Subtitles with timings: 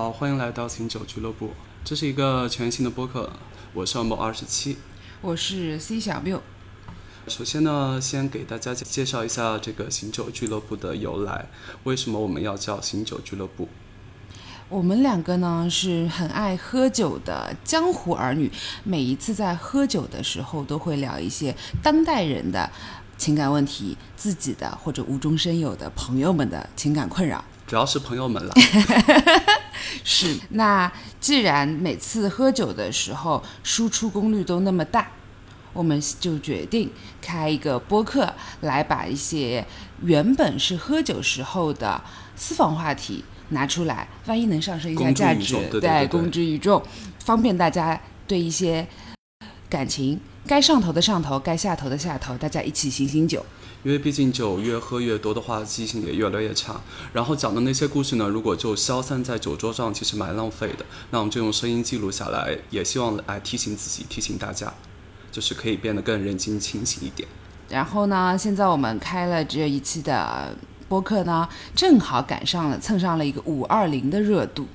[0.00, 1.50] 好，欢迎来到醒酒俱乐部，
[1.84, 3.30] 这是一个全新的播客，
[3.74, 4.78] 我是某二十七，
[5.20, 6.40] 我是 C 小缪。
[7.28, 11.44] 首先呢，先给大家介绍一下这个醒酒俱乐部的由来，
[11.84, 13.68] 为什么我们要叫醒酒俱乐部？
[14.70, 18.50] 我们两个呢是很爱喝酒的江湖儿女，
[18.82, 22.70] 每一次在喝酒的时候都会聊一些当代人的
[23.18, 27.44] 情感问题，自己的或者无中生有的朋友们的情感困扰。
[27.66, 28.54] 主要是朋友们了。
[30.04, 35.10] 是，那既然每次喝酒的时候输出功率都那么大，
[35.72, 36.90] 我们就决定
[37.20, 39.64] 开一个播客，来把一些
[40.02, 42.02] 原本是喝酒时候的
[42.34, 46.82] 私房话题拿出来，万一能上升一下价值，对，公之于众，
[47.18, 48.86] 方便大家对一些
[49.68, 53.44] 感情该上头的上头，该下头的下头，大家一起醒醒酒。
[53.82, 56.80] 因为毕竟酒越喝越多的话，记性也越来越差。
[57.12, 60.84] 然后讲的那些故事呢，如果就消散在酒桌上，其实蛮浪费的。
[61.10, 64.72] 那我们就用声音记录下来，也希望来提醒自己，提醒大家，
[65.32, 67.28] 就是可以变得更人精清醒一点。
[67.68, 70.54] 然后呢，现在我们开了这一期的
[70.88, 74.66] 播客呢，正好赶上了蹭上了一个五二零的热度。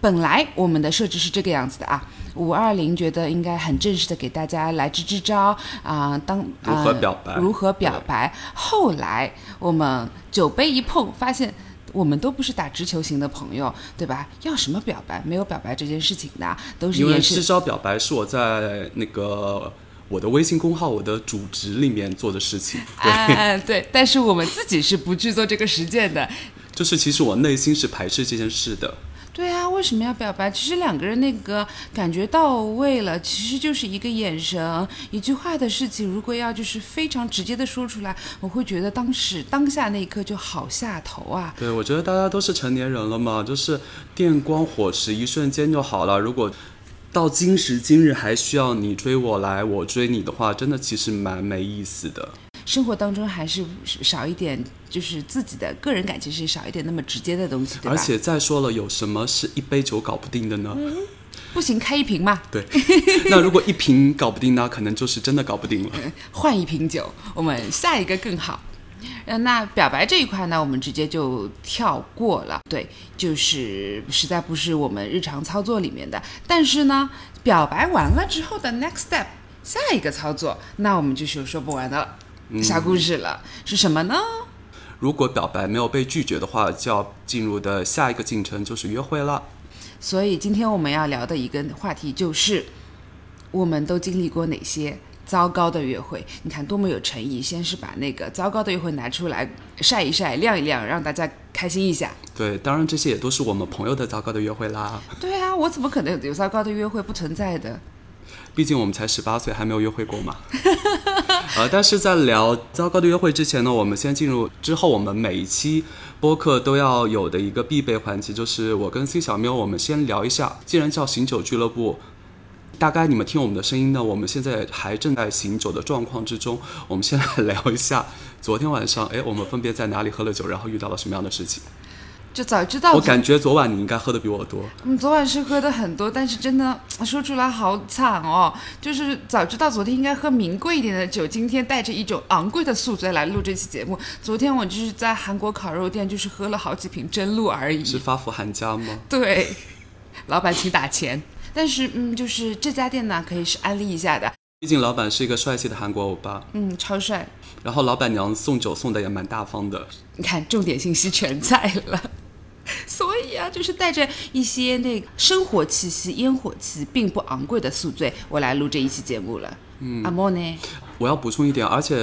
[0.00, 7.36] 本来我们的设置是这个样子的啊，五二零觉得应该很正式的给大家来支支招啊，当如何表白？
[7.36, 8.32] 如何表白？
[8.54, 11.52] 后来我们酒杯一碰，发现
[11.92, 14.28] 我们都不是打直球型的朋友，对吧？
[14.42, 15.22] 要什么表白？
[15.24, 19.72] 没有表白这件事情的，都是因为支招表白是我在那个
[20.08, 22.80] 我的微信公号、我的主职里面做的事情。
[23.00, 26.28] 对对，但是我们自己是不去做这个实践的。
[26.74, 28.92] 就是其实我内心是排斥这件事的。
[29.34, 30.48] 对啊，为什么要表白？
[30.48, 36.08] 其实两个人那个感觉到位了，其实就是一个眼神、一句话的事情。
[36.08, 41.52] 如果要就是非常直接的说出来，我会觉得当时当下那一刻就好下头啊。
[41.58, 43.80] 对，我觉得大家都是成年人了嘛，就是
[44.14, 46.20] 电光火石，一瞬间就好了。
[46.20, 46.48] 如果
[47.12, 52.28] 到今时今日还需要你追我来，我追你的话，真的其实蛮没意思的。
[52.64, 57.90] 生活当中还是少一点，就是自己的个人感情是少一点那么直接的东西，对吧？
[57.90, 60.76] 而且再说了，有什么是一杯酒搞不定的呢？
[61.52, 62.42] 不行，开一瓶嘛。
[62.50, 62.64] 对，
[63.30, 65.90] 那如果一瓶搞不定，那可能就是真的搞不定了。
[66.32, 68.60] 换一瓶酒，我们下一个更好。
[69.26, 72.60] 嗯，那表白这一块呢，我们直接就跳过了。
[72.68, 76.20] 对，就是实在不是我们日常操作里面的。
[76.46, 77.08] 但是呢，
[77.42, 79.26] 表白完了之后的 next step，
[79.62, 82.18] 下一个操作，那我们就是有说不完的了。
[82.62, 84.14] 下故事了，是什么呢？
[85.00, 89.42] 如果表白没有被拒绝的话，就要进入的下一个进程就是约会了。
[90.00, 92.64] 所以今天我们要聊的一个话题就是，
[93.50, 96.24] 我们都经历过哪些糟糕的约会？
[96.42, 99.50] 你看多么有诚意，先是把那个糟糕的约会拿出来
[99.80, 102.12] 晒一晒、晾一晾，让大家开心一下。
[102.34, 105.02] 对，当然这些也都是我们朋友的糟糕的约会啦。
[105.20, 107.80] 对啊，我怎么可能有糟糕的约会不存在的？
[108.54, 110.36] 毕竟我们才十八岁，还没有约会过嘛。
[111.56, 115.84] 呃，但是在聊糟糕的约会之前呢，我们先进入之后我们每一期
[116.18, 120.58] 播客都要有的一个必备环节，就是我跟 C 小喵，我们先聊一下。
[120.66, 121.98] 既然叫醒酒俱乐部，
[122.78, 126.60] 大概你们听我们的声音呢，我们现在还正在醒酒的状况之中。
[126.88, 128.06] 我们先来聊一下
[128.40, 131.62] 昨天晚上，哎，我们分别在哪里喝了酒，然后遇到了什么样的事情。
[132.34, 134.64] 就早知道，我感觉昨晚你应该喝的比我多。
[134.82, 138.52] 嗯，昨晚是喝的很多，但是真的 说出来好惨哦。
[138.80, 143.96] 就是早知道昨天应该喝名贵一点的酒，今天带着一种昂贵的宿醉来录这期节目。
[144.20, 147.84] 昨天我就是在韩国烤肉店，就是喝了好几瓶真露而已。
[147.84, 148.98] 是发福韩家吗？
[149.08, 149.54] 对，
[150.26, 151.22] 老板请打钱。
[151.54, 154.32] 但是嗯，就是这家店呢，可以是安利一下的。
[154.58, 156.42] 毕竟老板是一个帅气的韩国欧巴。
[156.52, 157.28] 嗯，超帅。
[157.64, 159.88] 然后老板娘送酒送的也蛮大方的。
[160.16, 162.00] 你看，重点信息全在了。
[162.86, 169.58] 所以啊，就是带着一些那生活气息、烟火气，并不昂贵的宿醉，我来录这一期节目了。
[169.80, 170.58] 嗯，阿莫呢？
[170.98, 171.96] 我要补充一点，而且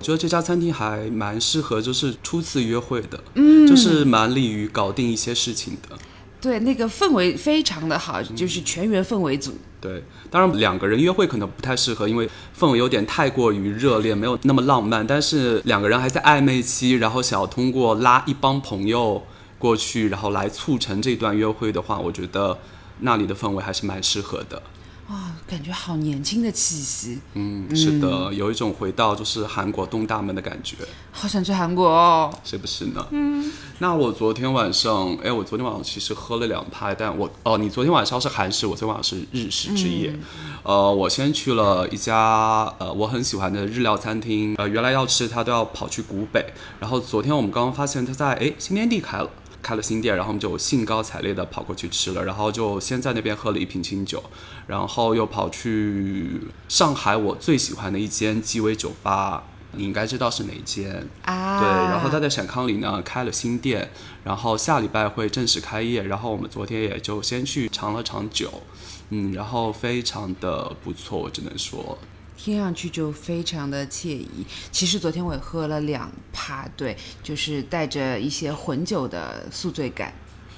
[0.00, 3.22] 觉得这家餐厅还蛮适合，就是初次约会的。
[3.34, 5.98] 嗯，就是蛮利于搞定一些事情的。
[6.40, 9.58] 对，那个氛围非常的好，就是全员氛围组。
[9.80, 12.28] 对，当然两个人约会可能不太适合，因为
[12.58, 15.06] 氛围有点太过于热烈，没有那么浪漫。
[15.06, 19.22] 但是两个人还在暧昧期，然后想要通过拉一帮朋友。
[19.60, 22.56] 过去，然后来促成这段约会的话，我觉得
[23.00, 24.62] 那里的氛围还是蛮适合的。
[25.08, 27.18] 啊，感觉好年轻的气息。
[27.32, 30.76] 嗯，是的，有一种回到就是韩国东大门的感觉。
[31.10, 33.06] 好想去韩国哦，是不是呢？
[33.10, 33.50] 嗯。
[33.78, 40.14] 那我昨天晚上，哎，我昨天晚上其实喝了两拍，但我哦，你昨天晚上是韩式，我昨天晚上是日式之夜。
[40.62, 46.44] 呃，我先去了一家呃我很喜欢的日料餐厅，呃，原来要吃它都要跑去古北，
[46.80, 49.30] 然后昨天我们刚刚发现它在哎新天地开了。
[49.62, 54.22] 开了新店，然后我们就兴高采烈的跑过去吃了，然后就先在那边喝了一瓶清酒，
[54.66, 59.44] 然后又跑去上海我最喜欢的一间鸡尾酒吧。
[59.72, 61.60] 你应该知道是哪间啊？
[61.60, 63.90] 对，然后他在陕康里呢开了新店，
[64.24, 68.62] 然后下礼拜会正式开业，然后我们昨天也就先去尝了尝酒，
[69.10, 71.98] 嗯，然后非常的不错，我只能说。
[72.38, 74.46] 听上去就非常的惬意。
[74.70, 80.14] 其实昨天我也喝了两趴，对，就是带着一些混酒的宿醉感。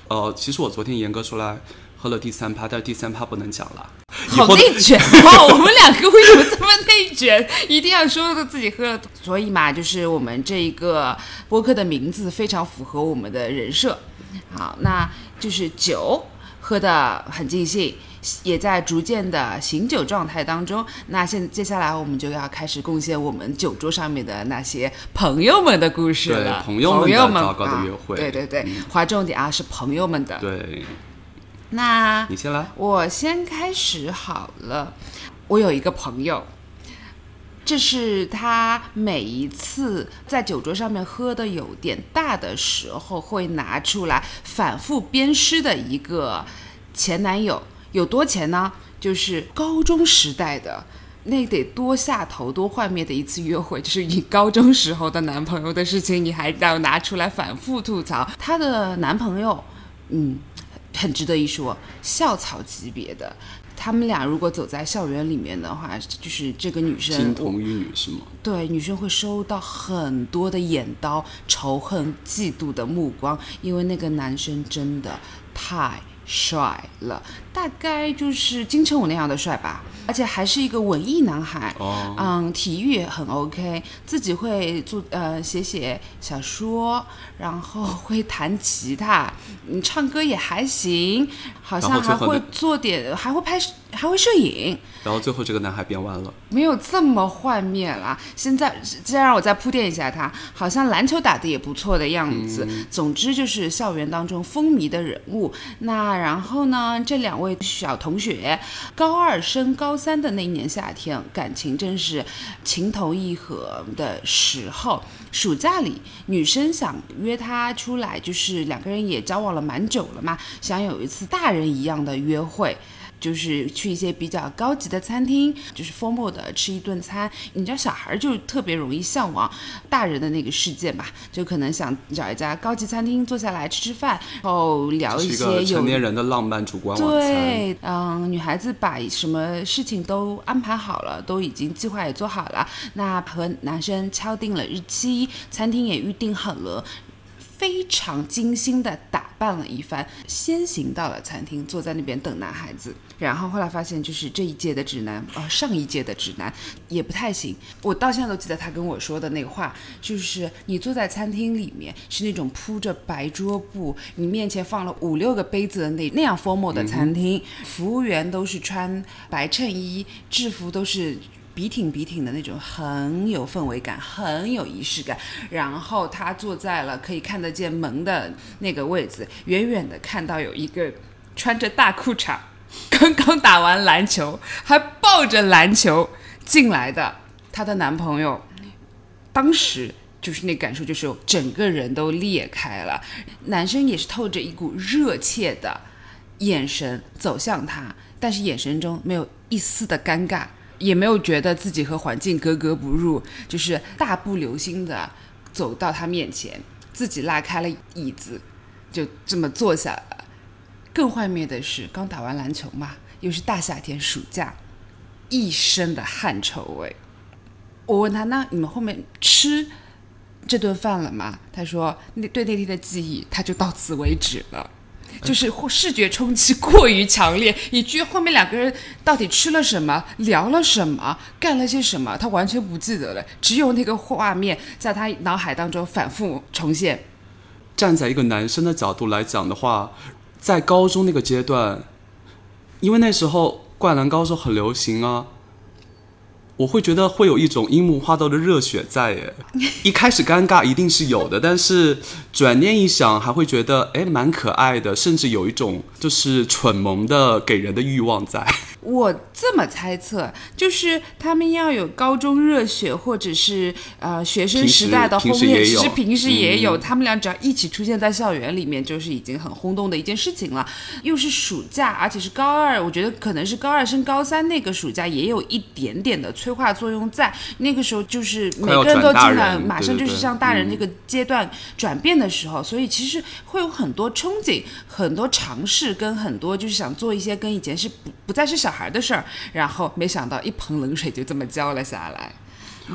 [0.09, 1.59] 呃，其实我昨天严格说来
[1.97, 3.91] 喝了第三趴，但是第三趴不能讲了。
[4.29, 5.49] 好内卷哦！
[5.51, 7.49] 我们两个为什么这么内卷？
[7.69, 9.01] 一定要说自己喝了。
[9.23, 11.17] 所以嘛，就是我们这一个
[11.49, 13.99] 播客的名字非常符合我们的人设。
[14.55, 16.25] 好，那就是酒
[16.61, 17.97] 喝的很尽兴，
[18.43, 20.85] 也在逐渐的醒酒状态当中。
[21.07, 26.63] 那现接下来我们就要开始贡献我们酒桌上面的那些朋友们的故事了。
[26.63, 28.17] 对，朋友们的糟糕的约会。
[28.17, 30.39] 对对对，划重点啊，是朋友们的。
[30.39, 30.85] 对。
[31.73, 34.93] 那你先来，我先开始好了。
[35.47, 36.45] 我有一个朋友，
[37.65, 46.45] 这是他每一次在酒桌上面喝的有点大的时候，会拿出来反复鞭尸的一个
[46.93, 47.63] 前男友。
[47.93, 48.73] 有多钱呢？
[49.01, 50.85] 就是高中时代的
[51.25, 58.29] 那得多下头、多幻灭的一次约会，就是你高中时候的男朋友的事情，你还要拿出来反复吐槽。
[58.39, 59.65] 她的男朋友，
[60.09, 60.39] 嗯。
[60.93, 63.35] 很值得一说，校草级别的，
[63.77, 68.19] 他们俩如果走在校园里面的话，就是这个女生金童玉女是吗？
[68.43, 75.19] 对，女生会收到很多的眼刀、仇恨、嫉妒的目光，因为那个男生真的
[75.55, 77.23] 太帅了，
[77.53, 79.83] 大概就是金城武那样的帅吧。
[80.07, 87.05] 而且还是一个文艺男孩，哦嗯，体育也很 OK，自己会做呃写写小说，
[87.39, 89.33] 然后会弹吉他，
[89.69, 91.29] 嗯，唱歌也还行，
[91.63, 93.57] 好像还会做点，还会拍，
[93.93, 94.77] 还会摄影。
[95.05, 98.19] 然后最后这个男孩变弯了，没有这么幻灭啦。
[98.35, 98.75] 现在
[99.05, 102.67] 再让我再铺垫一下，他好像篮球打的也不错的样子。
[102.91, 105.53] 总之就是校园当中风靡的人物。
[105.81, 108.59] 那然后呢，这两位小同学，
[108.95, 112.25] 高二升高三的那一年夏天，感情正是
[112.63, 115.03] 情投意合的时候。
[115.33, 122.77] 暑假里，女生想约他出来，就是两个人也交往了蛮久了嘛，想有一次大人一样的约会。
[123.21, 127.31] 就是去一些比较高级的餐厅，就是 formal 的吃一顿餐。
[127.53, 129.49] 你知道小孩就特别容易向往
[129.89, 137.21] 大人的那个世界嘛，就可能想找一家高级餐厅坐下来吃吃饭，然后聊一些成年人的浪漫烛光晚餐。
[137.21, 146.83] 对，嗯，女孩子把什么事情都安排好了，都已经计划也做好了，那和男生敲定了日期，餐厅也预定好了。
[147.61, 152.95] 非常精心的打扮了一番，先行到了餐厅，坐在那边等男孩子。
[153.19, 156.51] 然后后来发现，就是这一届的直男，呃，上一届的直男
[156.89, 157.55] 也不太行。
[157.83, 171.19] 我到现在都记得他跟我说的那个话，就是你坐在餐厅里面，是那种铺着白桌布，你面前放了五六个杯子的那那样 formal 的餐厅，服务员都是穿白衬衣，制服都是。
[171.55, 175.19] 笔挺笔挺的那种，很有氛围感，很有仪式感。
[175.51, 180.91] 然后他坐在了可以看得见门的那个位置，远远的看到有一个
[181.35, 182.39] 穿着大裤衩，
[182.89, 186.09] 刚刚打完篮球，还抱着篮球
[186.45, 187.17] 进来的
[187.53, 188.41] 她的男朋友。
[189.33, 193.01] 当时就是那感受，就是整个人都裂开了。
[193.47, 195.81] 男生也是透着一股热切的
[196.39, 200.47] 眼神走向她，但是眼神中没有一丝的尴尬。
[200.81, 205.09] 也没有觉得自己和环境格格不入，就是大步流星的
[205.53, 206.61] 走到他面前，
[206.93, 208.41] 自己拉开了椅子，
[208.91, 210.25] 就这么坐下了。
[210.93, 214.55] 更幻灭的是，刚打完篮球嘛，又是大夏天暑假，
[215.29, 216.97] 一身的汗臭味。
[217.87, 219.69] 我问他：“那你们后面吃
[220.49, 224.71] 这顿饭了吗？”他说：“那对那天的记忆，他就到此为止了。”
[225.23, 228.73] 就是视觉冲击过于强烈，以至于后面两个人
[229.05, 233.25] 到底吃了什么、聊了什么、干了些什么，他完全不记得了。
[233.41, 237.05] 只有那个画面在他脑海当中反复重现。
[237.77, 239.93] 站在一个男生的角度来讲的话，
[240.39, 241.83] 在高中那个阶段，
[242.81, 245.27] 因为那时候《灌篮高手》很流行啊。
[246.61, 249.35] 我会觉得会有一种樱木花道的热血在耶。
[249.83, 251.97] 一开始尴尬一定是有的，但是
[252.35, 258.47] 转念一想，还会觉得哎蛮可爱的，甚至有一种就是蠢萌的给人的欲望在。
[258.83, 266.79] 我这么猜测，就是他们要有高中热血，或者是呃学生时代的轰烈，其实平时也有。
[266.79, 270.67] 他们俩只要一起出现在校园里面，就是已经很轰动的一件事情了。
[271.03, 277.33] 又是暑假，而且是高二，我觉得可能是高二升高三那个暑假，也有一点点的催化作用在。
[277.59, 292.33] 那个时候就是每个人都进了，马上就是像大人嗯这个阶段转变的时候，所以其实会有很多憧憬、很多尝试，跟很多就是想做一些跟以前是不不再是小孩的事儿，然后没想到一盆冷水就这么浇了下来。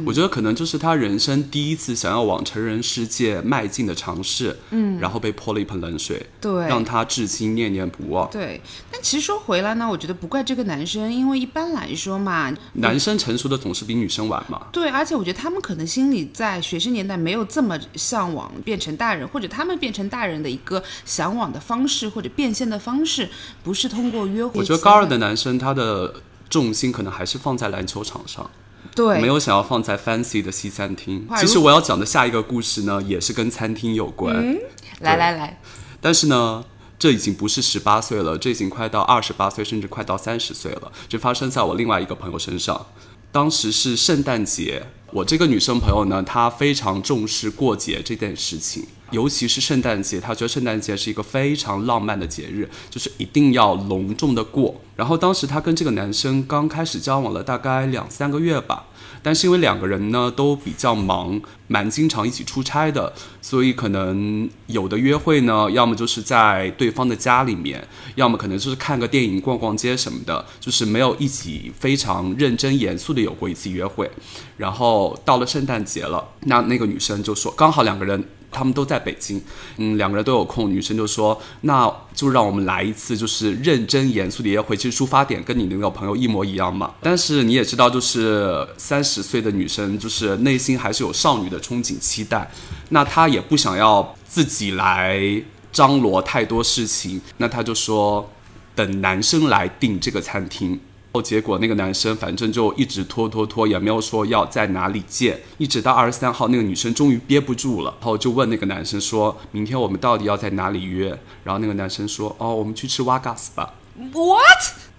[0.06, 6.66] 我觉得可能就是他人生第一次想要往成人世界迈进的尝试，嗯，然后被泼了一盆冷水，对。
[6.68, 8.30] 让他至今念念不忘。
[8.32, 8.60] 对，
[8.92, 23.30] 但其实说回来呢，我觉得不怪这个男生，因为一般来说嘛，男生成熟的总是比女生晚嘛，对，而且我觉得他们可能心里在学生年代没有这么向往变成大人，或者他们变成大人的一个向往的方式或者变现的方式，
[23.64, 24.60] 不是通过约会。
[24.60, 26.16] 我觉得高二的男生他的
[26.50, 28.50] 重心可能还是放在篮球场上，
[28.96, 31.28] 对没有想要放在 fancy 的西餐厅。
[31.38, 34.58] 其实我要讲的下一个故事呢，也是跟餐厅有关，
[35.02, 35.60] 来来来，
[36.02, 36.64] 但是呢。
[36.98, 40.90] 这已经不是十八岁了，这已经快到二十八岁，甚至快到三十岁了。
[41.10, 42.86] 这发生在我另外一个朋友身上。
[43.34, 54.81] 当时是圣诞节，我这个女生朋友呢，她非常重视过节这件事情，尤其是圣诞节，她觉得圣诞节是一个非常浪漫的节日，就是一定要隆重的过。
[54.95, 58.85] 然后当时她跟这个男生刚开始交往了大概两三个月吧，
[59.21, 67.85] 但是因为两个人呢都比较忙，蛮经常一起出差的，所以可能有的约会呢，要么就是在对方的家里面，
[68.15, 74.09] 要么可能就是看个电影、逛逛街什么的，就是没有一起非常认真严肃的有过一次约会。
[74.57, 78.24] 然后到了圣诞节了，那那个女生就说，刚好两个人。
[78.55, 79.41] 他们都在北京，
[79.75, 80.69] 嗯，两个人都有空。
[80.71, 84.77] 女生就说：“那就让我们来一次，就是认真严肃的约会。
[84.77, 86.93] 其实出发点跟你那个朋友一模一样嘛。
[87.01, 92.50] 但是你也知道，就是三十岁的女生，就是内心还是有少女的憧憬期待。
[92.89, 95.19] 那她也不想要自己来
[95.74, 98.31] 张罗太多事情，那她就说
[98.74, 100.79] 等男生来订这个餐厅。”
[101.15, 113.75] 后结果那个男生反正就一直拖拖拖，也没有说要在哪里见，一直到二十三号，那个女生终于憋不住了，然后就问那个男生说：“明天我们到底要在哪里约？”然后那个男生说：“哦，我们去吃瓦嘎斯吧。
[114.12, 114.41] What？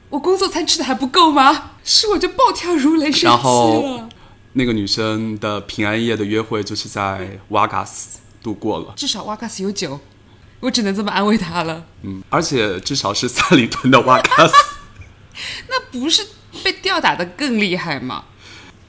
[0.08, 1.73] 我工作餐吃的还不够吗？
[1.85, 4.08] 是我就暴跳如雷，生气然后。
[4.54, 10.00] 那个女生的平安夜的约会就是在瓦嘎斯度过了，至少瓦嘎斯有酒，
[10.61, 11.85] 我只能这么安慰她了。
[12.00, 14.54] 嗯，而且至少是三里屯的瓦嘎斯。
[15.69, 16.26] 那不是
[16.62, 18.25] 被吊打的更厉害吗？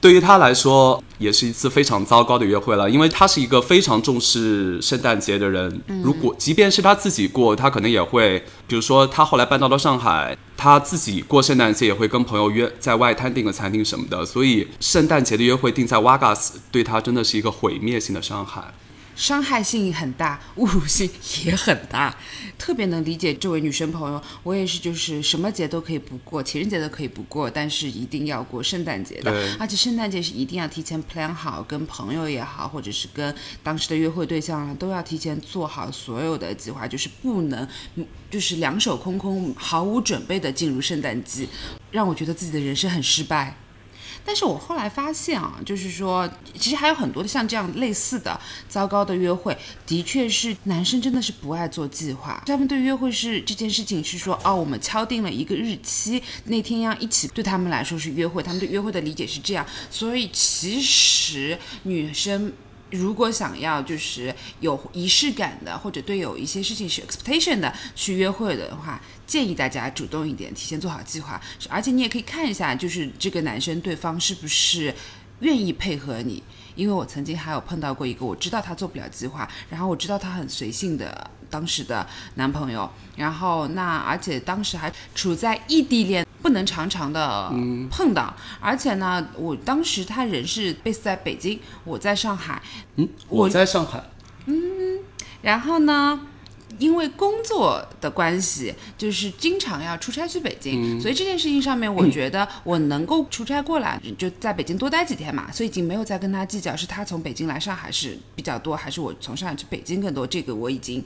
[0.00, 5.82] 对于他来说，也是一次非常糟糕的约会了，因为他是一个非常重视圣诞节的人。
[6.04, 8.38] 如果即便是他自己过，他可能也会，
[8.68, 14.24] 比如说他后来搬到了上海，他自己过圣诞节也会跟朋友约在外滩订个餐厅什么的。
[14.24, 18.72] 所以圣诞节的约会定在瓦嘎斯，对他真的是一个毁灭性的伤害。
[19.18, 21.10] 伤害性很大， 侮辱性
[21.44, 22.16] 也很大，
[22.56, 24.22] 特别能理解这位女生朋友。
[24.44, 29.52] 我也是，就是什么节都可以不过，情人节都可以不过，但是一定要过圣诞节的对。
[29.58, 33.34] 而且圣诞节是一定要提前 plan 好，跟朋友也好，或者是跟
[33.64, 41.48] 当时的约会对象啊，都要提前做好所有的计划，就是不能嗯就是两手空空、毫无准备的进入圣诞季，
[41.90, 43.56] 让我觉得自己的人生很失败。
[44.28, 49.56] 但是我后来发现啊，就是说，其实还有很多的像这样类似的糟糕的约会，
[49.86, 52.42] 的确是男生真的是不爱做计划。
[52.44, 59.64] 他们对约会是这件事情是说，哦，我们敲定了一个日期，那天要一起，对他们来说是约会，他们对约会的理解是这样。
[59.90, 62.52] 所以其实女生。
[62.90, 71.40] 如果想要就是有仪式感的，或者对有一些事情是 expectation 的去约会的话，建议大家主动一点，提前做好计划。
[71.68, 74.94] 而且你也可以看一下，就是这个男生对方是不是
[75.40, 76.42] 愿意配合你。
[76.74, 86.26] 因为我曾经还有碰到过一个，我知道他做不了计划，然后我知道他很随性的当时的男朋友，然后那而且当时还处在异地恋。
[86.40, 87.52] 不能常常的
[87.90, 92.62] 碰到，而且呢，我当时他人是 base 在北京，我在上海，
[92.94, 94.00] 嗯，我我在上海，
[94.46, 95.00] 嗯
[95.42, 96.20] 然后呢，
[96.78, 111.04] 因为工作的关系，就是经常要出差去北京，所以这件事情上面，我觉得我能够出差过来，就在北京多待几天嘛，所以已经没有再跟他计较是他从北京来上海是比较多，还是我从上海去北京更多，这个我已经。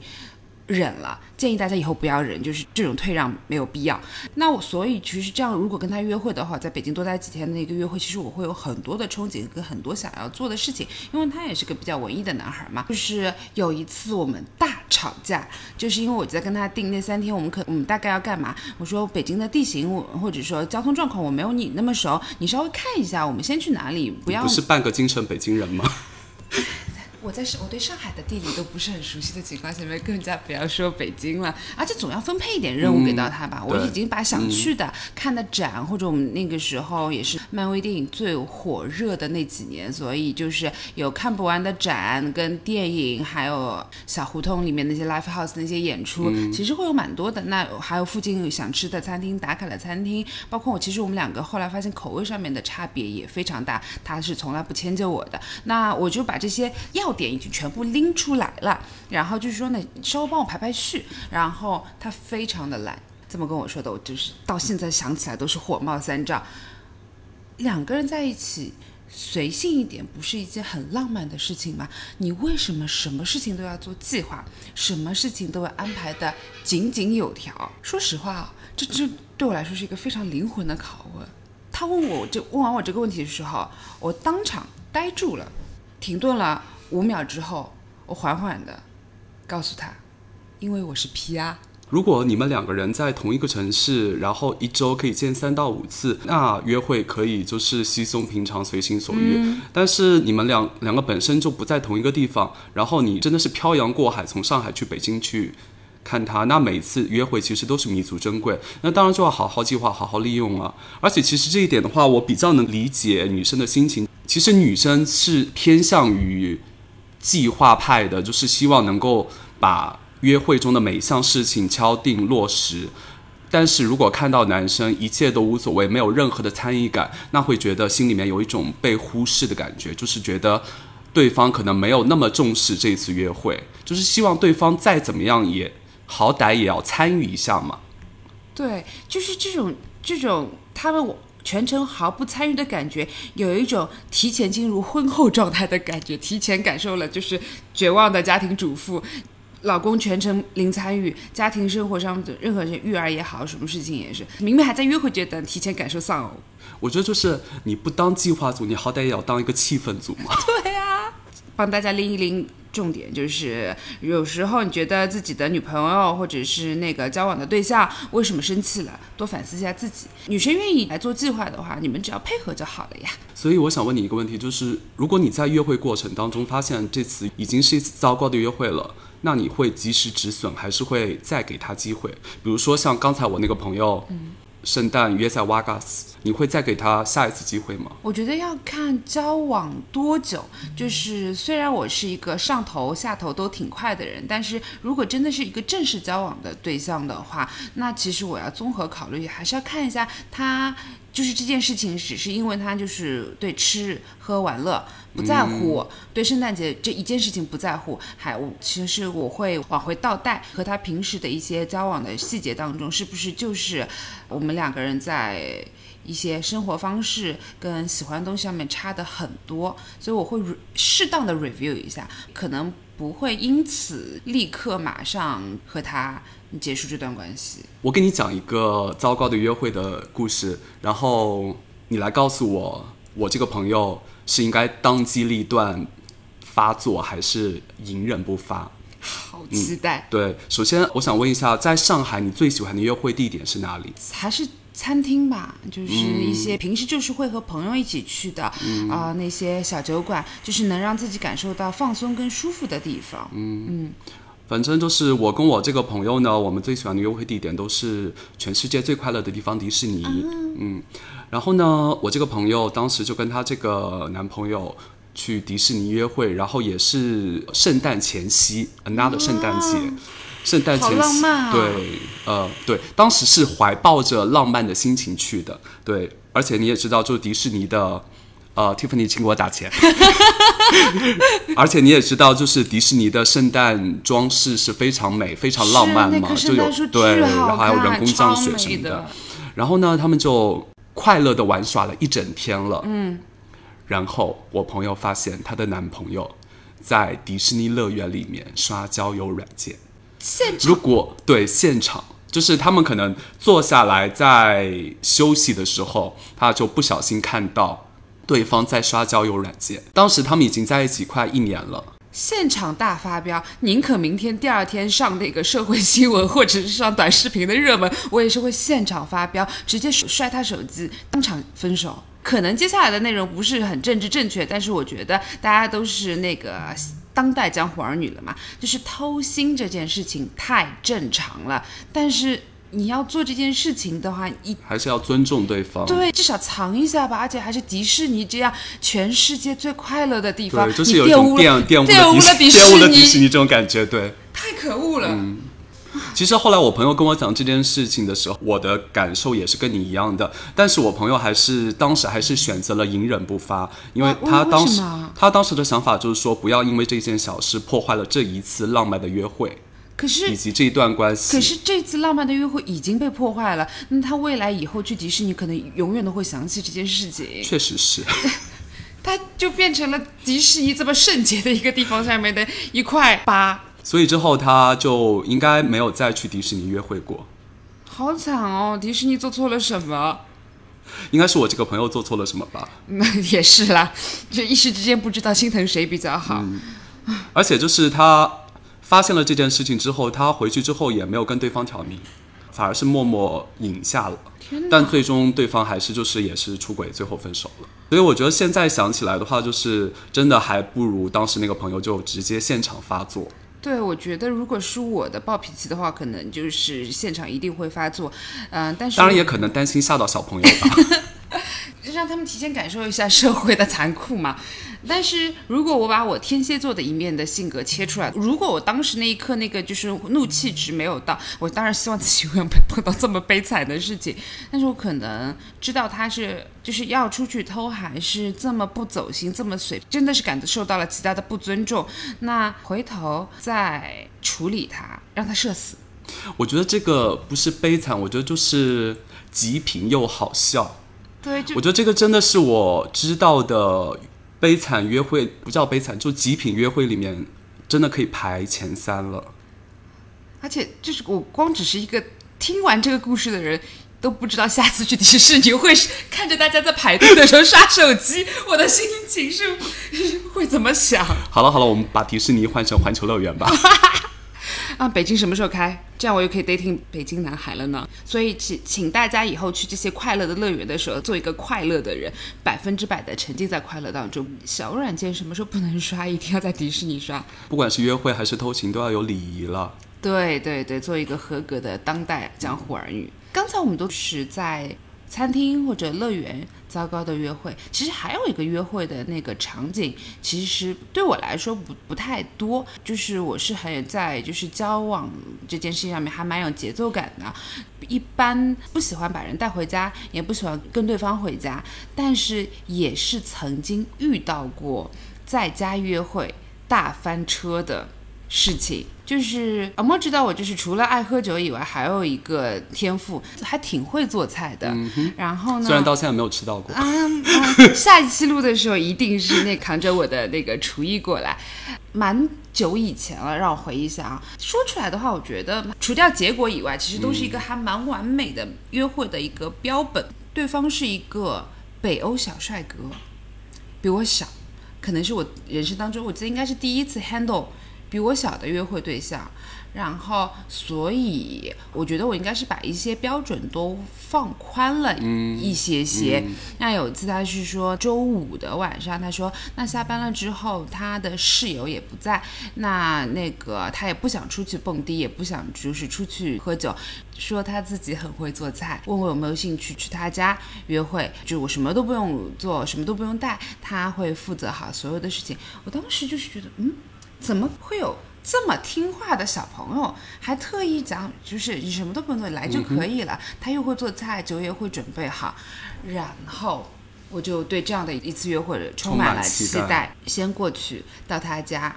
[0.73, 3.99] 忍了，建议大家以后不要忍，就是这种退让没有必要。
[4.35, 12.85] 那我所以其实这样，如果跟他约会的话，在北京多待几天的一个约会，其实我会有很多的憧憬跟很多想要做的事情，因为他也是个比较文艺的男孩嘛。
[12.89, 18.55] 就是有一次我们大吵架，就是因为我在跟他定那三天，我们可我们大概要干嘛？
[18.77, 24.09] 我说北京的地形我或者说交通状况我没有你那么熟，你稍微看一下，我们先去哪里？
[24.11, 25.83] 不要不是半个京城北京人吗？
[27.23, 31.55] 我在我对上海的地理都不是很熟悉的情况下面，更加不要说北京了。
[31.77, 33.63] 而且总要分配一点任务给到他吧。
[33.65, 47.41] 我已经把想去的、看的展，或者我们那个时候也是漫威电影最火热的那几年，所以就是有看不完的展跟电影，还有小胡同里面那些 live house 那些演出，其实会有蛮多的。
[47.43, 53.81] 那还有附近想吃的餐厅、打卡的餐厅，包括我其实我们两个后来发现口味上面的差别也非常大。
[54.03, 57.12] 他是从来不迁就我的，那我就把这些要。
[57.13, 61.05] 点已经全部拎出来了，然后就是说呢，稍微帮我排排序。
[61.29, 66.43] 然后他非常的懒，这么跟我说的，我就是到现在想起来都是火冒三丈。
[67.57, 68.73] 两个人在一起，
[69.07, 71.87] 随性一点不是一件很浪漫的事情吗？
[72.17, 74.43] 你为什么什么事情都要做计划，
[74.73, 77.71] 什么事情都要安排的井井有条？
[77.83, 81.27] 说实话啊，这这对我来说是一个非常灵魂的拷问。
[81.71, 85.51] 他问我这问完我这个问题的时候，我当场呆住了，
[85.99, 86.63] 停顿了。
[86.93, 87.73] 五秒之后，
[88.05, 88.83] 我缓缓的
[89.47, 89.91] 告诉他
[90.61, 91.55] ：“因为我是 PR。
[91.89, 99.55] 如果你们两个人在同一个城市，然后一周可以见三到五次，那约会可以就是稀松平常、随心所欲。
[99.71, 105.55] 但是你们两两个本身就不在同一个地方，然后你真的是漂洋过海从上海去北京去
[106.03, 108.59] 看他，那每次约会其实都是弥足珍贵。
[108.81, 110.75] 那当然就要好好计划、好好利用了。
[111.01, 114.07] 而且其实这一点的话，我比较能理解女生的心情。
[114.27, 116.61] 其实女生是偏向于。
[117.23, 122.89] 计划派的，就是希望能够把约会中的每一项事情敲定落实。
[123.49, 130.61] 但是如果看到男生一切都无所谓，没有任何的参与感，那会觉得心里面有一种被忽视的感觉，就是觉得
[131.13, 135.71] 对方可能没有那么重视这次约会，就是希望对方再怎么样也
[136.05, 137.79] 好歹也要参与一下嘛。
[138.53, 141.15] 对，就是这种这种他们。
[141.43, 147.39] 全程毫不参与的感觉，有一种提前进入婚后状态的感觉，提前感受了就是
[147.73, 149.01] 绝望的家庭主妇，
[149.61, 156.31] 老公全程零参与，家庭生活上的任何人，育儿也好，什么事情也是，明明还在约会阶段，提前感受丧偶。
[156.79, 160.33] 我觉得就是你不当计划组，你好歹也要当一个气氛组嘛。
[160.63, 161.13] 对啊，
[161.55, 162.47] 帮大家拎一拎。
[162.73, 170.07] 重点就是，有时候你觉得自己的女朋友或者是那个交往的对象为什么生气了，多反思一下自己。
[170.25, 173.11] 女生愿意来做计划的话，你们只要配合就好了呀。
[173.35, 182.09] 所以我想问你一个问题，就是如果你在约会过程当中发现这次已经是一次糟糕的约会了，那你会及时止损，还是会再给他机会？
[182.41, 184.03] 比如说像刚才我那个朋友。
[184.09, 184.31] 嗯
[184.63, 187.91] 圣诞约在瓦嘎斯，你会再给他下一次机会吗？
[188.01, 190.43] 我觉得要看交往多久。
[190.75, 200.75] 就是虽然我是一个上头下头都挺快的人，但是如果真的是一个正式交往的对象的话，那其实我要综合考虑，还是要看一下他。
[201.13, 204.83] 就是这件事情，只是因为他就是对吃喝玩乐
[205.15, 213.87] 不在乎，对圣诞节这一件事情不在乎，还其实我会往回倒带，和他平时的一些交往的细节当中，是不是就是
[214.27, 215.63] 我们两个人在
[216.05, 220.41] 一些生活方式跟喜欢的东西上面差的很多，所以我会
[220.73, 226.21] 适当的 review 一下，可能不会因此立刻马上和他。
[226.61, 227.65] 结束这段关系。
[227.81, 235.87] 我给你讲一个糟糕的约会的故事，然后你来告诉我，我这个朋友是应该当机立断
[236.45, 238.71] 发作，还是隐忍不发？
[238.99, 240.05] 好期待。
[240.11, 243.91] 对，首先我想问一下，在上海你最喜欢的约会地点是哪里？
[244.11, 248.43] 还是餐厅吧，就是一些平时就是会和朋友一起去的
[248.89, 253.29] 啊，那些小酒馆，就是能让自己感受到放松跟舒服的地方。
[253.33, 253.65] 嗯。
[253.69, 253.93] 嗯。
[254.45, 260.03] 反正就是我跟我这个朋友呢，我们最喜欢的约会地点都是全世界最快乐的地方——迪士尼。
[260.59, 260.83] 嗯，
[261.29, 264.75] 然后呢，我这个朋友当时就跟她这个男朋友
[265.15, 269.77] 去迪士尼约会，然后也是圣诞前夕，another 圣诞节，
[270.43, 278.03] 圣诞前夕，对，呃，对，当时是怀抱着浪漫的心情去的，对，而且你也知道，就是迪士尼的。
[278.55, 279.67] 呃，Tiffany，请给我打钱。
[281.57, 289.09] 而且你也知道，就是迪士尼的圣诞装饰是非常美、非常浪漫嘛，就有对，然后还有人工降雪什么的。
[289.55, 292.79] 然后呢，他们就快乐的玩耍了一整天了。
[292.85, 293.17] 嗯。
[293.87, 296.29] 然后我朋友发现她的男朋友
[296.79, 299.75] 在迪士尼乐园里面刷交友软件。
[300.23, 307.89] 现场如果对现场，就是他们可能坐下来在休息的时候，他就不小心看到
[308.25, 309.83] 对方在刷交友软件。
[309.91, 311.83] 当时他们已经在一起快一年了。
[312.13, 322.01] 现场大发飙，宁可明天第二天上那个社会新闻或者是上短视频的热门，我也是会现场发飙，直接摔他手机，当场分手。
[322.21, 326.57] 可能接下来的内容不是很政治正确，但是我觉得大家都是那个
[327.13, 332.41] 当代江湖儿女了嘛，就是偷腥这件事情太正常了，但是。
[332.75, 335.85] 你要做这件事情的话，一还是要尊重对方。
[335.85, 344.15] 对，至少藏一下吧，而且还是迪士尼这样全世界最快乐的地方，对，就是有玷污了玷污了迪士尼这种感觉，对。
[344.33, 345.09] 太可恶了。
[345.11, 345.37] 嗯。
[346.13, 354.81] 其实后来我朋友跟我讲这件事情的时候，我的感受也是跟你一样的，但是我朋友还是当时还是选择了隐忍不发，因为他当时
[355.15, 359.57] 他当时的想法就是说，不要因为这件小事破坏了这一次浪漫的约会。
[359.95, 363.65] 可是以及这一段关系，可是这次浪漫的约会已经被破坏了。
[363.89, 367.25] 那他未来以后去迪士尼，可能永远都会想起这件事情。
[367.43, 368.03] 确实是，
[369.03, 373.63] 它就变成了迪士尼这么圣洁的一个地方下面的一块疤。
[373.83, 377.27] 所以之后他就应该没有再去迪士尼约会过。
[377.87, 378.75] 好惨哦！
[378.81, 380.21] 迪士尼做错了什么？
[381.11, 382.67] 应该是我这个朋友做错了什么吧？
[382.87, 383.91] 那也是啦，
[384.31, 386.43] 就一时之间不知道心疼谁比较好。
[387.33, 388.39] 而且就是他。
[388.85, 391.97] 发现了这件事情之后，他回去之后也没有跟对方挑明，
[392.51, 394.17] 反而是默默隐下了。
[394.69, 397.67] 但最终对方还是就是也是出轨，最后分手了。
[397.89, 403.25] 所以我觉得现在想起来的话，就是真的还不如当时那个朋友就直接现场发作。
[403.63, 408.11] 对，我觉得如果是我的暴脾气的话，可能就是现场一定会发作。
[408.49, 411.39] 嗯，但是当然也可能担心吓到小朋友吧。
[411.93, 414.35] 让他们提前感受一下社会的残酷嘛。
[414.87, 424.15] 但是如果我把我天蝎座的一面的性格切出来，如果我当时那一刻那个就是怒气值没有到，我当然希望自己永远不碰到这么悲惨的事情。
[424.51, 431.85] 但是我可能知道他是就是要出去偷，还是这么不走心，这么随，真的是感受到了极大的不尊重。
[432.19, 435.77] 那回头再处理他，让他社死。
[436.35, 438.97] 我觉得这个不是悲惨，我觉得就是
[439.31, 440.79] 极品又好笑。
[441.21, 443.97] 对，我觉得这个真的是我知道的
[444.43, 447.25] 悲惨约会，不叫悲惨，就极品约会里面
[447.65, 449.33] 真的可以排前三了。
[450.41, 452.03] 而且就是我光只是一个
[452.39, 453.57] 听完这个故事的人，
[454.01, 455.73] 都不知道下次去迪士尼会
[456.11, 459.57] 看着大家在排队的时候刷手机，我的心情是
[460.33, 461.05] 会怎么想？
[461.31, 463.49] 好了好了，我们把迪士尼换成环球乐园吧。
[464.77, 465.83] 啊，北京什么时候开？
[465.97, 467.87] 这样我又可以 dating 北京男孩了呢。
[468.05, 472.11] 所以请请大家以后去这些快乐的乐园的时候，做一个快乐的人，
[472.43, 474.25] 百分之百的沉浸在快乐当中。
[474.45, 476.07] 小软件什么时候不能刷？
[476.07, 477.23] 一定要在迪士尼刷。
[477.49, 479.73] 不管是约会还是偷情，都要有礼仪了。
[480.01, 483.09] 对对对，做一个合格的当代江湖儿女。
[483.31, 484.75] 刚才我们都是在。
[485.09, 487.55] 餐厅或者乐园，糟糕的约会。
[487.71, 492.65] 其实还有一个约会的那个场景，其实对我来说不不太多。
[492.83, 495.07] 就是我是很在就是交往
[495.47, 497.31] 这件事情上面还蛮有节奏感的。
[497.87, 504.89] 一般不喜欢把人带回家，也不喜欢跟对方回家，但是也是曾经遇到过
[505.25, 506.33] 在家约会
[506.67, 507.87] 大翻车的。
[508.35, 514.75] 事情就是阿莫知道我就是除了爱喝酒以外，还有一个天赋，还挺会做菜的。
[515.15, 516.73] 然后呢，虽然到现在没有吃到过。
[516.73, 516.83] 啊，
[517.75, 521.37] 下一期录的时候一定是那扛着我的那个厨艺过来。
[521.91, 524.23] 蛮久以前了，让我回忆一下啊。
[524.39, 530.03] 说出来的话，我觉得除掉结果以外，其实都是一个还蛮完美的约会的一个标本。
[530.33, 531.47] 对方是一个
[531.81, 532.77] 北欧小帅哥，
[533.79, 534.25] 比我小，
[534.81, 537.45] 可能是我人生当中我记得应该是第一次 handle。
[537.93, 539.29] 比我小的约会对象，
[539.75, 543.77] 然后，所以我觉得我应该是把一些标准都
[544.09, 546.23] 放宽了一些些。
[546.57, 552.19] 那有一次他是说周五的晚上，他说那下班了之后，他的室友也不在，
[552.55, 556.75] 那那个他也不想出去蹦迪，也不想就是出去喝酒，
[557.15, 565.37] 说他自己很会做菜，问我有没有兴趣去他家约会，就我什么都不用做，什么都不用带，他会负责好所有的事情。
[565.63, 566.73] 我当时就是觉得，嗯。
[567.23, 569.95] 怎么会有这么听话的小朋友？
[570.19, 573.17] 还特意讲，就是你什么都不用做，来就可以了。
[573.39, 575.33] 他又会做菜，酒也会准备好。
[575.87, 576.69] 然后
[577.09, 579.95] 我就对这样的一次约会充满了期待。
[580.05, 581.73] 先过去到他家，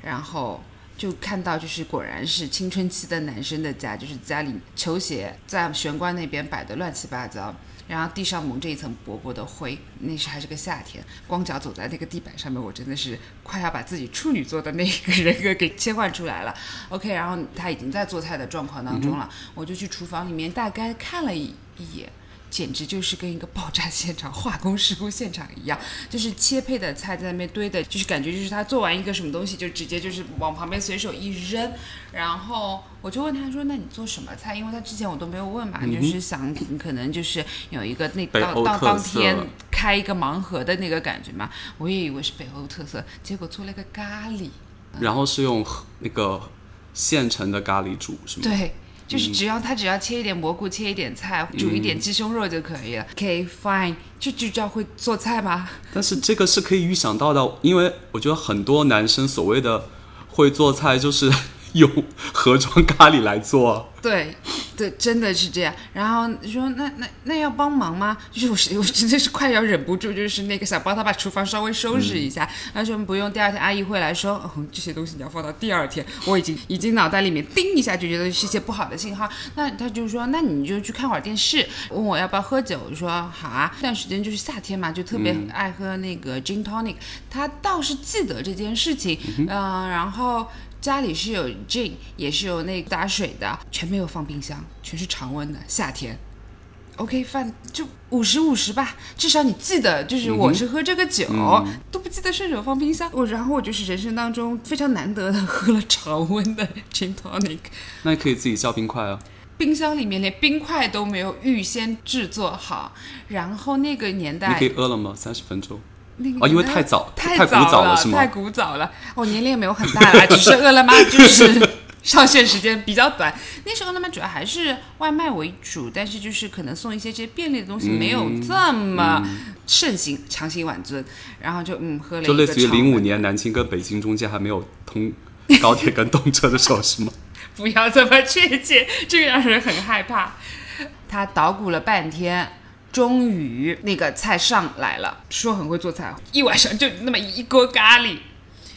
[0.00, 0.62] 然后
[0.96, 7.52] 就看到就是果然是青春期的男生的家，就是家里球鞋在玄关那边摆的乱七八糟。
[7.86, 16.54] 然后地上蒙着一层薄薄的灰，那时还是个夏天，光脚走在那个地板上面，我真的是快要把自己处女座的那个人格给切换出来了。
[16.88, 22.10] OK，然后他已经在做菜的状况当中了，我就去厨房里面大概看了一一眼。
[22.54, 25.76] 简直就是跟一个爆炸现场、化工事故现场一样，
[26.08, 31.72] 就是切配的菜在那边堆的，就是感觉就是他做完一个什么东西，就直接就是往旁边随手一扔。
[32.12, 39.36] 然后我就问他说：“那你做什么菜？”因为他之前我都没有问嘛，就是想可能就是有一个那到到当天
[39.68, 41.50] 开一个盲盒的那个感觉嘛。
[41.78, 44.48] 我也以为是北欧特色，结果做了个咖喱，
[45.00, 45.66] 然后是用
[45.98, 46.40] 那个
[46.92, 48.44] 现成的咖喱煮，是吗？
[48.44, 48.72] 对。
[49.06, 53.06] 就是只要他只要切一点蘑菇，切一点菜，煮一点鸡胸肉就可以了。
[53.12, 55.68] OK fine，就就叫会做菜吗？
[55.92, 59.88] 但是这个是可以预想到的，因为我觉得很多男生所谓的
[60.28, 61.32] 会做菜，就是
[61.74, 61.90] 用
[62.32, 63.88] 盒装咖喱来做。
[64.00, 64.36] 对。
[64.76, 65.74] 对，真的是这样。
[65.92, 68.16] 然后说那那那要帮忙吗？
[68.32, 72.48] 就是我是我真的是快要忍不住，就是那个想帮他把厨房稍微收拾一下。
[72.72, 76.04] 他说不用，第二天阿姨会来说，哦，这些东西你要放到第二天。
[76.26, 79.28] 我已经已经脑袋里面叮一下就觉得是一些不好的信号。
[79.54, 82.80] 那他就说，那你就去看会儿电视，问我要不要喝酒。
[82.90, 83.72] 我说好啊。
[83.76, 86.96] 那段时间就是夏天嘛，就特别爱喝那个 gin tonic。
[87.30, 90.48] 他倒是记得这件事情，嗯，然后。
[90.84, 95.58] 家里是有 gin，也是有那打水的，全没有放冰箱，全是常温的。
[95.66, 96.18] 夏天
[96.96, 101.26] ，OK，饭就五十五十吧，至少你记得，就是我是喝这个酒，
[101.90, 103.08] 都不记得顺手放冰箱。
[103.14, 107.60] 我然后我就是人生当中非常难得的喝了常温的 gin tonic。
[108.02, 109.18] 那你可以自己叫冰块啊。
[109.56, 112.92] 冰箱里面连冰块都没有预先制作好，
[113.28, 115.14] 然后那个年代，你可以饿了吗？
[115.16, 115.80] 三十分钟。
[116.40, 118.18] 哦，因为太早，太古早了，是吗？
[118.18, 118.90] 太古早了。
[119.14, 121.68] 我年龄也没有很大啦，只是饿了么就是
[122.04, 123.34] 上线时间比较短。
[123.64, 129.26] 那时候饿了么主要还是外卖为主，但是就是可能送一些这些便利的东西没有这么
[129.66, 131.04] 盛行，强行晚尊。
[131.40, 135.12] 然后就嗯喝了，就类似于零五年南京跟北京中间还没有通
[135.60, 137.12] 高铁跟动车的时候是吗？
[137.56, 140.34] 不要这么确切，这个让人很害怕。
[141.08, 142.48] 他捣鼓了半天。
[142.94, 148.18] 终于那个菜上来了，说很会做菜，一晚上就那么一锅咖喱，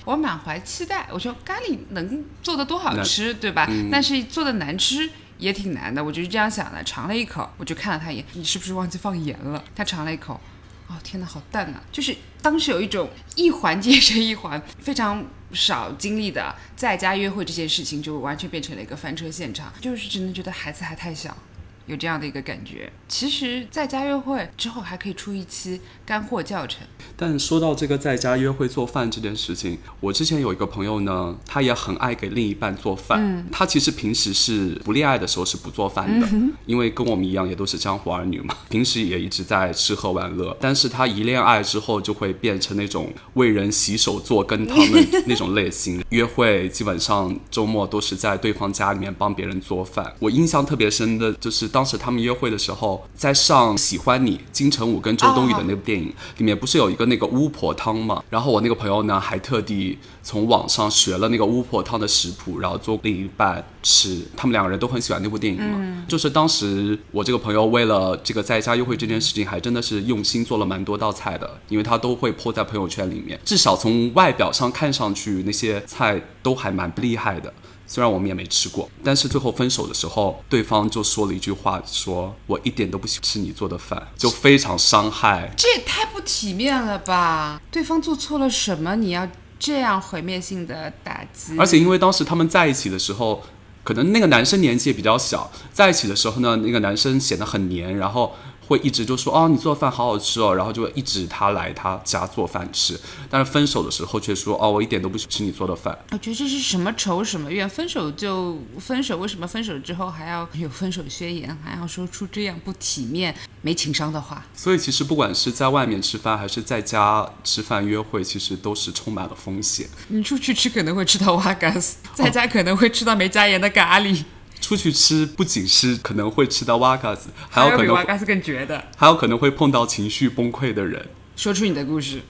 [0.05, 1.07] 我满怀期待。
[1.11, 3.69] 我说咖喱能做的多好吃，对吧？
[3.91, 6.83] 但是做的难吃也挺难的，我就是这样想的。
[6.83, 9.63] 尝了一口，我就看了他一眼，你是不是忘记放盐了？
[9.75, 10.41] 他尝了一口，
[10.87, 11.83] 哦天哪，好淡啊！
[11.91, 21.37] 就是当时有一种一环接着一环，非常少经历的在家约会这件事情，就完全变成了一个翻车现场，就是真的觉得孩子还太小。
[21.87, 26.85] 有这样的一个感觉，其实在家约会之后还可以出一期干货教程。
[27.15, 33.19] 但说到这个在家约会做饭这件事情，我之前有一个朋友呢，他也很爱给另一半做饭。
[33.21, 36.27] 嗯，他其实平时是不恋爱的时候是不做饭的，
[36.65, 40.55] 因为跟我们一样也都是江湖儿女嘛，平时也一直在吃喝玩乐。
[40.59, 50.13] 但是他一恋爱之后就会变成那种为人洗手做羹汤的 那种类型，约会基本上周末都是在对方家里面帮别人做饭。
[50.19, 51.69] 我印象特别深的就是。
[51.77, 58.23] 当时他们约会的时候，在上《喜欢你》，金城武跟周冬雨的那部电影里面，不是有一个那个巫婆汤嘛？
[58.31, 64.25] 然后我那个朋友呢，还特地从网上学了那个巫婆汤的食谱，然后做另一半吃。
[64.35, 66.03] 他们两个人都很喜欢那部电影嘛。
[66.07, 73.39] 就是当时我这个朋友为了这个在家约会这件事情，还真的是用心做了蛮多道菜的，因为他都会泼在朋友圈里面。
[73.45, 77.53] 至少从外表上看上去，那些菜都还蛮厉害的。
[77.87, 85.53] 虽然我们也没吃过，但是最后分手的时候，对方就说了一句话，说我一点都不喜欢吃你做的饭，就非常伤害。
[85.57, 87.61] 这也太不体面了吧？
[87.71, 88.95] 对方做错了什么？
[88.97, 91.57] 你要这样毁灭性的打击？
[91.57, 93.41] 而且因为当时他们在一起的时候，
[93.83, 98.35] 可能那个男生年纪也比较小，在一起的时候呢，那个男生显得很黏，然后。
[98.67, 102.99] 会一直就说哦，你做的饭好好吃哦，然后就会一直他来他家做饭吃。
[103.29, 105.97] 但是分手的时候却说哦，我一点都不喜欢吃你做的饭。
[106.11, 107.67] 我觉得这是什么仇什么怨？
[107.69, 114.43] 分手就分手，为什么分手之后还要有分手宣言，还要说出这样不体面、没情商的话？
[114.53, 119.87] 所以其实不管是在外面吃饭，还是在家吃饭约会，其实都是充满了风险。
[120.09, 124.23] 你出去吃可能会吃到瓦嘎斯，在家可能会吃到没加盐的咖喱。
[124.61, 131.07] 出去吃不仅是可能会吃到瓦嘎子，还有可能瓦嘎子更绝的，还有可能会碰到情绪崩溃的人。
[131.35, 132.21] 说出你的故事，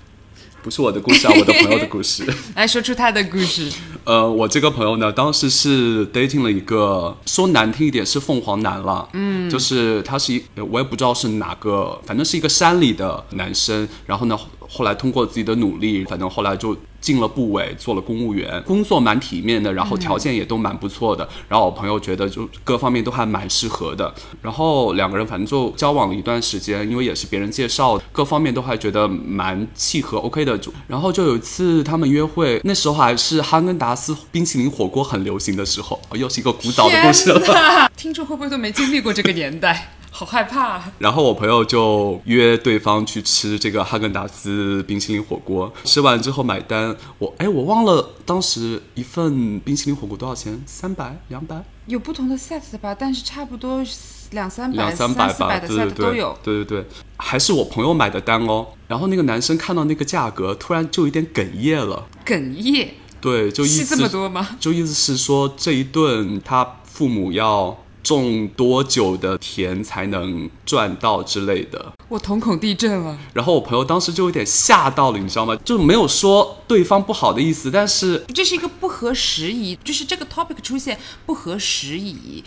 [0.62, 2.26] 不是我的故事啊，我的朋友的故事。
[2.56, 3.72] 来说出他的故事。
[4.04, 14.38] 呃，我这个朋友呢，当时是 dating 了一个，说难听一点是凤凰男了，嗯，就是他是一，我也不知道是哪个，反正是一个山里的男生，然后呢。
[14.70, 16.76] 后来通过自己的努力，反正后来就
[17.08, 21.26] 进了部委，做了公务员，工作蛮体面的，然后条件也都蛮不错的。
[21.48, 24.14] 然后我朋友觉得就各方面都还蛮适合的。
[24.42, 30.60] 然后两个人反正就交往了一段时间，因为也是别人介绍，各方面都还觉得蛮契合，OK 的。
[30.88, 37.40] 然后就有一次他们约会，那时候还是哈根达斯冰淇淋火锅很流行的时候，又是一个古早的故事了。
[37.96, 39.94] 听众会不会都没经历过这个年代？
[40.10, 40.92] 好害怕、啊！
[40.98, 53.84] 然后我朋友就约对方去吃这个哈根达斯冰淇淋火锅，吃完之后买单，我哎我忘了当时一份冰淇淋火锅多少钱，三百两百有不同的 set 的吧，但是差不多
[54.32, 56.86] 两三百、两三百吧，四百的对对 set 都对有。，对对对，
[57.18, 58.68] 还是我朋友买的单哦。
[58.88, 62.90] 然后那个男生看到那个价格，突然就有点哽咽了，哽咽，
[63.22, 64.58] 对，就意戏思这么多吗？
[64.60, 71.94] 就意思是说这一顿他父母要种多久的田才能赚到之类的。
[72.08, 73.18] 我瞳孔地震了。
[73.34, 75.54] 然后我朋友当时就有点吓到了，你知道吗？
[75.66, 82.42] 就没有说对方不好的意思，但是这是一个不合时宜，就是这个 topic 出现不合时宜，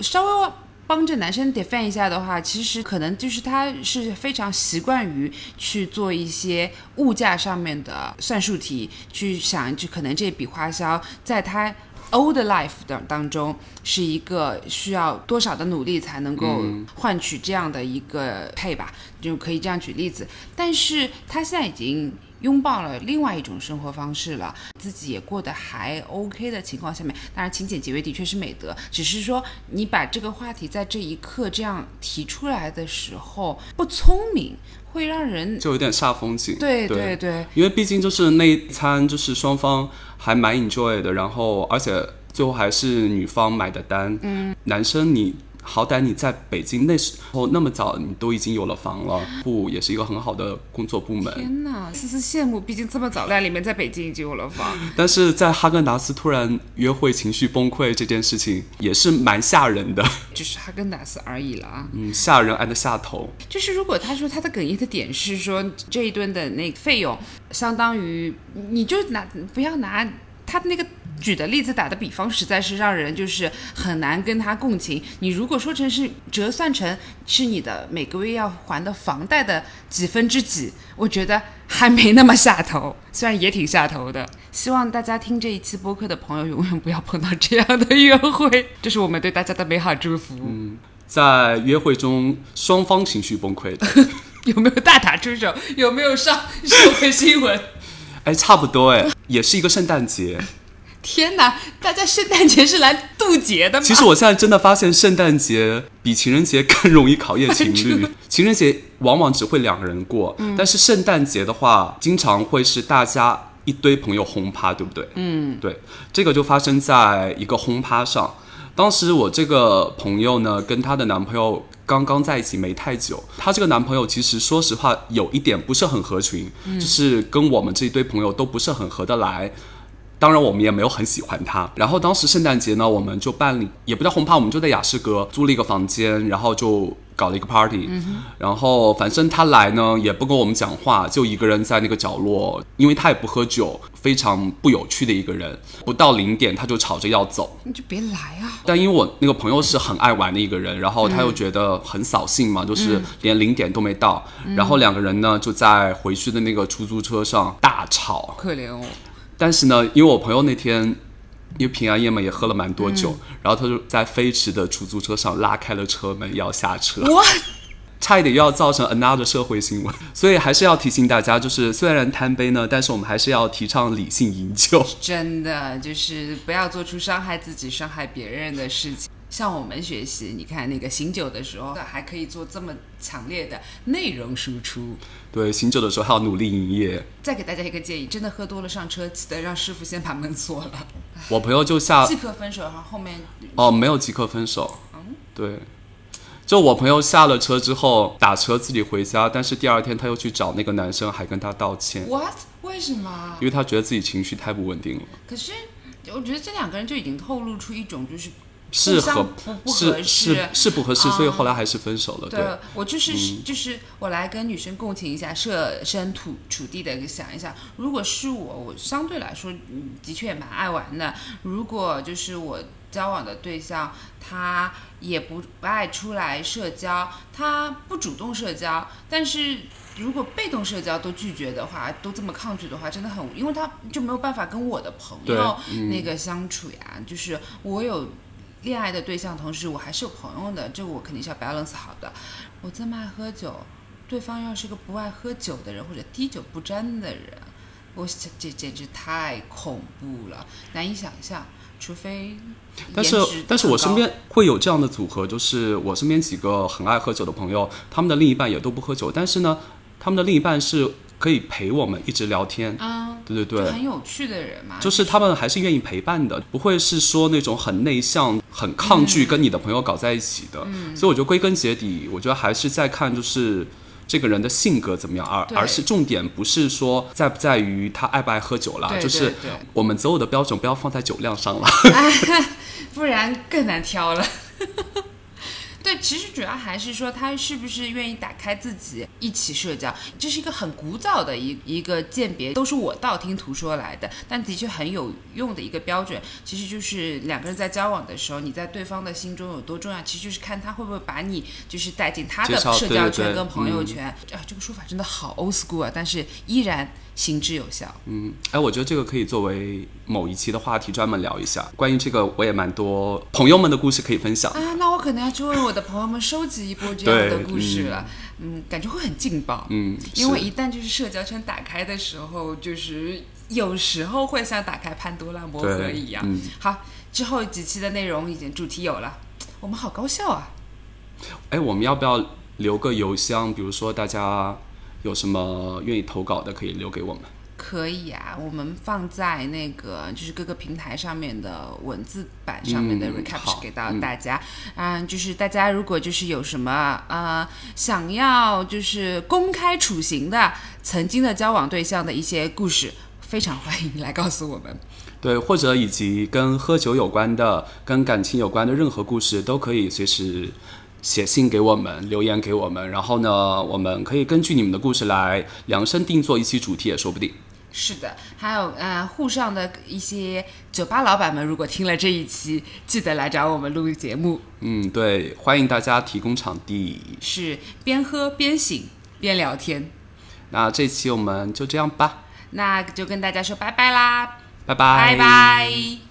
[0.00, 0.52] 稍微
[0.86, 11.74] 帮着男生 defend 一下的话，其实可能就是他是非常习惯于去做一些物价上面的算术题，去想就可能这笔花销在他。
[12.10, 16.62] Old life 的当中是一个需要多少的努力才能够
[16.94, 20.26] 换取这样的一个配吧，就可以这样举例子。
[20.56, 34.56] 但是他现在已经拥抱了另外一种生活方式了，自己也过得还 OK 的情况下面，当然勤俭节约的确是美德，只是说你把这个话题在这一刻这样提出来的时候不聪明，
[34.98, 36.56] 会让人就有点煞风景。
[36.58, 44.18] 对对对对因为毕竟就是那一餐就是双方还蛮 enjoy 的，然后而且最后还是女方买的单。
[44.22, 45.34] 嗯，男生你
[45.70, 54.74] 好歹你在北京那时候那么早你都已经有了房了，不也是一个很好的工作部门，天哪，丝丝羡慕，毕竟这么早在里面，在北京已经有了房。
[54.96, 60.02] 但是在哈根达斯突然约会情绪崩溃这件事情也是蛮吓人的，
[60.32, 61.86] 就是哈根达斯而已了啊。
[61.92, 63.28] 嗯，吓人按的下头。
[63.46, 67.16] 就是如果他说他的哽咽的点是说这一顿的那个费用
[67.50, 68.34] 相当于，
[68.70, 70.10] 你就拿不要拿
[70.46, 70.86] 他的那个
[71.20, 75.02] 举的例子打的比方，实在是让人就是很难跟他共情。
[75.20, 84.28] 你如果说成是折算成是你的每个月要还的房贷的几分之几，我觉得还没那么下头，虽然也挺下头的。
[84.50, 90.34] 希望大家听这一期播客的朋友永远不要碰到这样的约会，这是我们对大家的美好祝福。
[90.44, 93.86] 嗯在约会中，双方情绪崩溃的，
[94.44, 95.54] 有没有大打出手？
[95.74, 97.58] 有没有上社会新闻？
[98.24, 100.38] 哎，差不多哎，也是一个圣诞节。
[101.10, 101.58] 天哪！
[101.80, 103.86] 大家圣诞节是来渡劫的吗？
[103.86, 108.06] 其实我现在真的发现，圣诞节比情人节更容易考验情侣。
[108.28, 115.08] 情人节往往只会两个人过，但是圣诞节的话，经常会是大家一堆朋友轰趴，对不对？
[115.14, 115.80] 嗯，对，
[116.12, 118.34] 这个就发生在一个轰趴上。
[118.76, 129.50] 当时我这个朋友呢，跟她的男朋友刚刚在一起没太久，她这个男朋友其实说实话有一点不是很合群，就是跟我们这一堆朋友都不是很合得来。
[130.18, 131.70] 当然，我们也没有很喜欢他。
[131.76, 137.88] 然后当时圣诞节呢，我们就办理，也不叫轰趴，我们就在雅士阁租了一个房间，然后就搞了一个 party。
[138.36, 145.58] 然后反正他来呢，也不跟我们讲话，就一个人在那个角落，因为他也不喝酒，非常不有趣的一个人。
[145.84, 148.60] 不到零点他就吵着要走，你就别来啊！
[148.64, 154.24] 但因为我那个朋友是很爱玩的一个人，然后他又觉得很扫兴嘛，就是连零点都没到，
[154.56, 158.34] 然后两个人呢就在回去的那个出租车上大吵。
[158.36, 158.80] 可怜哦，
[159.38, 160.82] 但是呢，因为我朋友那天
[161.56, 167.22] 因为平安夜嘛也喝了蛮多酒，然后他就在飞驰的出租车上拉开了车门要下车， 我
[168.00, 174.84] 差一点又要造成 another 社会新闻， 所以还是要提醒大家，就是虽然贪杯呢，但是我们还是要提倡理性饮酒。
[175.00, 179.10] 真的就是不要做出伤害自己、伤害别人的事情。
[179.30, 184.96] 向我们学习，你看那个醒酒的时候，还可以做这么强烈的内容输出。
[185.30, 187.04] 对，醒酒的时候还要努力营业。
[187.22, 190.86] 再给大家一个建议，真的喝多了上车，记得让师傅先把门锁了，
[191.28, 193.20] 我朋友就下即刻分手，然后后面
[193.54, 194.78] 哦，没有即刻分手。
[195.34, 195.60] 对，
[196.46, 203.44] 就我朋友下了车之后打车自己回家，但是第二天他又去找那个男生，还跟他道歉，what 为什么因？
[203.44, 205.02] 为他觉得自己情绪太不稳定了。
[205.28, 205.52] 可是
[206.12, 208.30] 我觉得这两个人就已经透露出一种就是
[208.70, 212.28] 是合不不合是适是是不合适，啊所以后来还是分手了。
[212.28, 221.14] 对，对我就是、就是我来跟女生共情一下，设身处处地的想一下，如果是我，我相对来说嗯的确也蛮爱玩的。
[221.42, 222.58] 如果就是我
[222.90, 229.58] 交往的对象他也不不爱出来社交，他不主动社交，但是
[229.96, 235.58] 如果被动社交都拒绝的话，都这么抗拒的话，真的很，因为他就没有办法跟我的朋友
[235.90, 237.02] 那个相处呀。
[237.06, 238.08] 就是我有
[238.62, 242.12] 恋爱的对象，同时我还是有朋友的，这个我肯定是要 balance 好的。
[242.62, 243.54] 我这么爱喝酒，
[244.08, 247.38] 对方要是个不爱喝酒的人或者滴酒不沾的人，
[247.94, 251.46] 我这简直太恐怖了，难以想象。
[251.80, 252.36] 除非，
[252.92, 259.56] 但是但是我身边会有这样的组合，就是我身边几个很爱喝酒的朋友，他们的另一半也都不喝酒，但是呢，
[260.00, 262.97] 他们的另一半是可以陪我们一直聊天，啊，
[263.28, 270.66] 对对对，很有趣的人嘛，就是他们还是愿意陪伴的，不会是说那种很内向、很抗拒跟你的朋友搞在一起的，
[270.96, 273.66] 所以我觉得归根结底，我觉得还是在看就是。
[274.10, 275.26] 这个人的性格怎么样？
[275.26, 279.34] 而而是重点不是说在不在于他爱不爱喝酒了，就是
[279.74, 281.68] 我们择偶的标准不要放在酒量上了，
[282.94, 284.26] 不然更难挑了。
[285.88, 304.04] 对，其实主要还是说他是不是愿意打开自己一起社交，这是一个很古早的一一个鉴别，都是我道听途说来的，但的确很有用的一个标准，其实就是两个人在交往的时候，你在对方的心中有多重要，其实就是看他会不会把你就是带进他的社交圈跟朋友圈。
[304.08, 304.14] 啊，
[304.46, 306.92] 这个说法真的好 old school 啊，但是依然。
[307.18, 307.92] 行之有效。
[308.06, 311.68] 嗯，哎，我觉得这个可以作为某一期的话题专门聊一下。
[311.74, 314.74] 关于这个，我也蛮多朋友们的故事可以分享啊。
[314.74, 318.06] 那我可能要去为我的朋友们收集一波这样的故事了。
[318.38, 319.66] 嗯，感觉会很劲爆。
[319.68, 326.24] 嗯，因为一旦就是社交圈打开的时候，就是有时候会像打开潘多拉魔盒一样。
[326.60, 329.18] 好，之后几期的内容已经主题有了，
[329.58, 330.50] 我们好高效啊。
[331.50, 332.24] 哎，我们要不要
[332.58, 333.52] 留个邮箱？
[333.52, 334.56] 比如说大家。
[335.02, 337.22] 有什么愿意投稿的，可以留给我们。
[337.56, 344.40] 可以啊，我们放在那个就是各个平台上面的文字版上面的 recap 给到大家。
[344.76, 350.52] 嗯，就是大家如果就是有什么呃想要就是公开处刑的
[350.84, 354.78] 曾经的交往对象的一些故事，非常欢迎来告诉我们。
[355.20, 360.48] 对，或者以及跟喝酒有关的、跟感情有关的任何故事，都可以随时。
[361.00, 367.32] 写信给我们，留言给我们，然后呢，我们可以根据你们的故事来量身定做一期主题，也说不定。
[367.70, 374.40] 是的，还有呃，沪上的一些酒吧老板们，如果听了这一期，记得来找我们录节目。
[374.60, 377.00] 嗯，对，欢迎大家提供场地。
[377.20, 378.88] 是边喝边醒
[379.20, 379.90] 边聊天。
[380.50, 382.24] 那这期我们就这样吧。
[382.50, 384.38] 那就跟大家说拜拜啦！
[384.64, 386.07] 拜拜拜拜。